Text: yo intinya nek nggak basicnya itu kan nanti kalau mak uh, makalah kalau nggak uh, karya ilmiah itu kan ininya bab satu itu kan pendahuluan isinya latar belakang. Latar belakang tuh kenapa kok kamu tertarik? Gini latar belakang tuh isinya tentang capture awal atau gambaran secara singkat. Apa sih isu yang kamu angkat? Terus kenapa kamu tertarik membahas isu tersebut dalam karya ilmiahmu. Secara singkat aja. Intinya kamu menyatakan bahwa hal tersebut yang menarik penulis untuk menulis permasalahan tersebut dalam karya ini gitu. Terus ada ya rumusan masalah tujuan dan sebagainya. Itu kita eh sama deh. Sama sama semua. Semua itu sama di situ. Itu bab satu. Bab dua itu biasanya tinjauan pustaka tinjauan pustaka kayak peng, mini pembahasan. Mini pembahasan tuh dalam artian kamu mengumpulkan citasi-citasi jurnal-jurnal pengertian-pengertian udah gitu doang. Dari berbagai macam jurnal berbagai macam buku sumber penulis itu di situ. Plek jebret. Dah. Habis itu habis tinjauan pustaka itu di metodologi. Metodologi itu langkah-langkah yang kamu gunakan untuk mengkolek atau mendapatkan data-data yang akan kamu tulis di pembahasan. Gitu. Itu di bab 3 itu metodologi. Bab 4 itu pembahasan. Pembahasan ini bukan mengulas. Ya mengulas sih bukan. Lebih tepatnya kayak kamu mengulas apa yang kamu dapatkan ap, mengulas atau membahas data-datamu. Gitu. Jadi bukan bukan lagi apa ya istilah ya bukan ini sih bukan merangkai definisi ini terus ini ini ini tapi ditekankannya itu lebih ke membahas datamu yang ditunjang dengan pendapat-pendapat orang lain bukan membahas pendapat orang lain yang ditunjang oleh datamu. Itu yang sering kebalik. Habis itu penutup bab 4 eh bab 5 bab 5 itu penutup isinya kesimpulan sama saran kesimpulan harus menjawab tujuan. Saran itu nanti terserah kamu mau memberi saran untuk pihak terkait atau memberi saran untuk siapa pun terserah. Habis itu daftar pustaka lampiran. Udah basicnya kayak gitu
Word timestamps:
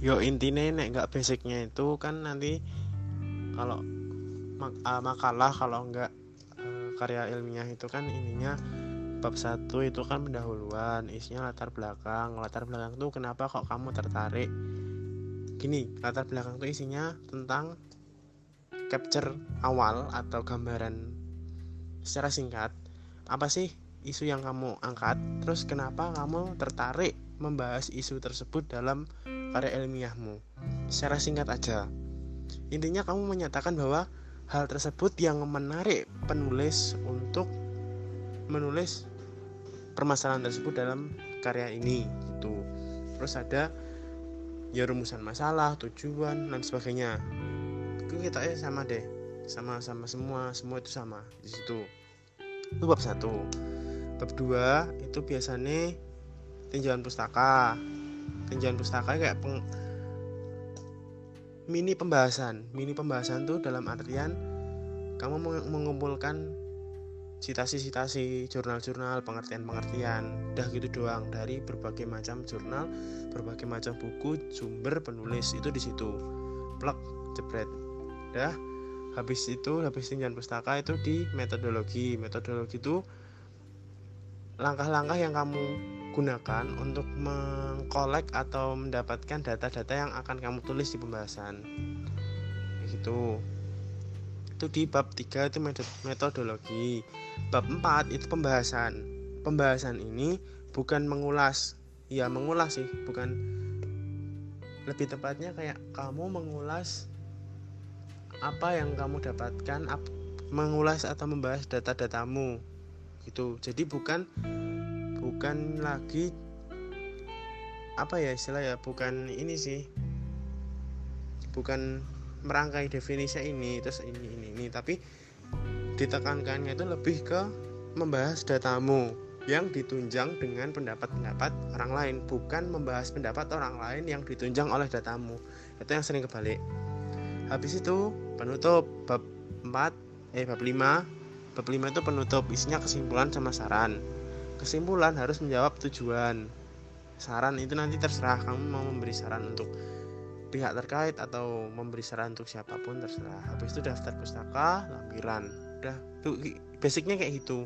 yo 0.00 0.24
intinya 0.24 0.64
nek 0.80 0.96
nggak 0.96 1.08
basicnya 1.12 1.68
itu 1.68 2.00
kan 2.00 2.24
nanti 2.24 2.56
kalau 3.52 3.84
mak 4.56 4.72
uh, 4.84 5.00
makalah 5.04 5.52
kalau 5.52 5.84
nggak 5.92 6.08
uh, 6.56 6.88
karya 6.96 7.28
ilmiah 7.36 7.68
itu 7.68 7.84
kan 7.84 8.08
ininya 8.08 8.56
bab 9.20 9.36
satu 9.36 9.84
itu 9.84 10.00
kan 10.08 10.24
pendahuluan 10.24 11.12
isinya 11.12 11.52
latar 11.52 11.68
belakang. 11.68 12.40
Latar 12.40 12.64
belakang 12.64 12.96
tuh 12.96 13.12
kenapa 13.12 13.52
kok 13.52 13.68
kamu 13.68 13.92
tertarik? 13.92 14.48
Gini 15.60 15.92
latar 16.00 16.24
belakang 16.24 16.56
tuh 16.56 16.72
isinya 16.72 17.12
tentang 17.28 17.76
capture 18.88 19.36
awal 19.60 20.08
atau 20.08 20.40
gambaran 20.40 20.96
secara 22.00 22.32
singkat. 22.32 22.72
Apa 23.28 23.52
sih 23.52 23.68
isu 24.08 24.24
yang 24.24 24.40
kamu 24.40 24.80
angkat? 24.80 25.20
Terus 25.44 25.68
kenapa 25.68 26.16
kamu 26.16 26.56
tertarik 26.56 27.12
membahas 27.36 27.92
isu 27.92 28.24
tersebut 28.24 28.72
dalam 28.72 29.04
karya 29.50 29.82
ilmiahmu. 29.82 30.38
Secara 30.90 31.18
singkat 31.18 31.50
aja. 31.50 31.86
Intinya 32.70 33.02
kamu 33.02 33.26
menyatakan 33.26 33.74
bahwa 33.74 34.06
hal 34.50 34.66
tersebut 34.66 35.14
yang 35.22 35.42
menarik 35.46 36.10
penulis 36.26 36.98
untuk 37.06 37.46
menulis 38.50 39.06
permasalahan 39.94 40.42
tersebut 40.42 40.74
dalam 40.74 41.14
karya 41.42 41.70
ini 41.70 42.06
gitu. 42.34 42.54
Terus 43.18 43.38
ada 43.38 43.70
ya 44.70 44.86
rumusan 44.86 45.22
masalah 45.22 45.78
tujuan 45.78 46.50
dan 46.50 46.62
sebagainya. 46.62 47.18
Itu 48.06 48.18
kita 48.18 48.42
eh 48.42 48.58
sama 48.58 48.82
deh. 48.86 49.02
Sama 49.46 49.78
sama 49.82 50.06
semua. 50.06 50.50
Semua 50.54 50.82
itu 50.82 50.90
sama 50.90 51.22
di 51.42 51.50
situ. 51.50 51.86
Itu 52.74 52.84
bab 52.86 52.98
satu. 53.02 53.46
Bab 54.18 54.30
dua 54.34 54.90
itu 54.98 55.22
biasanya 55.22 55.94
tinjauan 56.70 57.02
pustaka 57.02 57.74
tinjauan 58.50 58.76
pustaka 58.76 59.14
kayak 59.16 59.38
peng, 59.38 59.62
mini 61.70 61.94
pembahasan. 61.94 62.66
Mini 62.74 62.92
pembahasan 62.92 63.46
tuh 63.46 63.62
dalam 63.62 63.86
artian 63.86 64.34
kamu 65.22 65.38
mengumpulkan 65.70 66.50
citasi-citasi 67.40 68.52
jurnal-jurnal 68.52 69.24
pengertian-pengertian 69.24 70.52
udah 70.52 70.66
gitu 70.74 70.88
doang. 70.90 71.30
Dari 71.30 71.62
berbagai 71.62 72.04
macam 72.04 72.44
jurnal 72.44 72.90
berbagai 73.32 73.64
macam 73.64 73.96
buku 73.96 74.50
sumber 74.52 75.00
penulis 75.00 75.54
itu 75.54 75.70
di 75.70 75.80
situ. 75.80 76.10
Plek 76.82 76.98
jebret. 77.38 77.70
Dah. 78.34 78.52
Habis 79.10 79.42
itu 79.50 79.82
habis 79.82 80.06
tinjauan 80.06 80.34
pustaka 80.38 80.78
itu 80.78 80.94
di 81.02 81.26
metodologi. 81.34 82.14
Metodologi 82.14 82.78
itu 82.78 83.02
langkah-langkah 84.60 85.16
yang 85.16 85.32
kamu 85.32 85.64
gunakan 86.10 86.66
untuk 86.82 87.06
mengkolek 87.16 88.30
atau 88.34 88.74
mendapatkan 88.74 89.40
data-data 89.40 89.94
yang 89.94 90.10
akan 90.14 90.36
kamu 90.42 90.58
tulis 90.66 90.90
di 90.90 90.98
pembahasan. 90.98 91.62
Gitu. 92.90 93.38
Itu 94.50 94.66
di 94.68 94.84
bab 94.84 95.14
3 95.14 95.48
itu 95.48 95.58
metodologi. 96.04 97.00
Bab 97.48 97.64
4 97.64 98.12
itu 98.12 98.26
pembahasan. 98.26 99.00
Pembahasan 99.46 100.02
ini 100.02 100.36
bukan 100.76 101.06
mengulas. 101.06 101.78
Ya 102.10 102.26
mengulas 102.26 102.76
sih 102.76 102.86
bukan. 103.06 103.32
Lebih 104.84 105.06
tepatnya 105.16 105.54
kayak 105.54 105.78
kamu 105.94 106.28
mengulas 106.28 107.06
apa 108.40 108.76
yang 108.76 108.96
kamu 108.96 109.20
dapatkan 109.20 109.86
ap, 109.92 110.02
mengulas 110.50 111.06
atau 111.06 111.30
membahas 111.30 111.64
data-datamu. 111.70 112.58
Gitu. 113.24 113.56
Jadi 113.62 113.86
bukan 113.86 114.26
bukan 115.40 115.80
lagi 115.80 116.36
apa 117.96 118.20
ya 118.20 118.36
istilah 118.36 118.60
ya 118.60 118.74
bukan 118.76 119.24
ini 119.32 119.56
sih 119.56 119.88
bukan 121.56 122.04
merangkai 122.44 122.92
definisi 122.92 123.40
ini 123.48 123.80
terus 123.80 124.04
ini 124.04 124.20
ini 124.20 124.52
ini 124.52 124.68
tapi 124.68 125.00
ditekankannya 125.96 126.76
itu 126.76 126.84
lebih 126.84 127.24
ke 127.24 127.40
membahas 127.96 128.44
datamu 128.44 129.16
yang 129.48 129.72
ditunjang 129.72 130.36
dengan 130.36 130.76
pendapat-pendapat 130.76 131.56
orang 131.72 131.92
lain 131.96 132.16
bukan 132.28 132.68
membahas 132.68 133.08
pendapat 133.08 133.48
orang 133.56 133.80
lain 133.80 134.04
yang 134.12 134.20
ditunjang 134.20 134.68
oleh 134.68 134.92
datamu. 134.92 135.40
Itu 135.80 135.88
yang 135.88 136.04
sering 136.04 136.20
kebalik. 136.28 136.60
Habis 137.48 137.80
itu 137.80 138.12
penutup 138.36 138.84
bab 139.08 139.24
4 139.64 140.36
eh 140.36 140.44
bab 140.44 140.60
5 140.60 141.56
bab 141.56 141.64
5 141.64 141.92
itu 141.96 142.00
penutup 142.04 142.44
isinya 142.52 142.76
kesimpulan 142.76 143.32
sama 143.32 143.56
saran 143.56 144.20
kesimpulan 144.60 145.16
harus 145.16 145.40
menjawab 145.40 145.80
tujuan. 145.88 146.44
Saran 147.16 147.56
itu 147.56 147.72
nanti 147.72 147.96
terserah 147.96 148.44
kamu 148.44 148.60
mau 148.68 148.84
memberi 148.84 149.16
saran 149.16 149.56
untuk 149.56 149.68
pihak 150.52 150.76
terkait 150.76 151.16
atau 151.16 151.72
memberi 151.72 152.04
saran 152.04 152.36
untuk 152.36 152.44
siapa 152.44 152.76
pun 152.84 153.00
terserah. 153.00 153.56
Habis 153.56 153.72
itu 153.72 153.80
daftar 153.80 154.12
pustaka 154.20 154.84
lampiran. 154.92 155.48
Udah 155.80 155.96
basicnya 156.76 157.16
kayak 157.16 157.40
gitu 157.40 157.64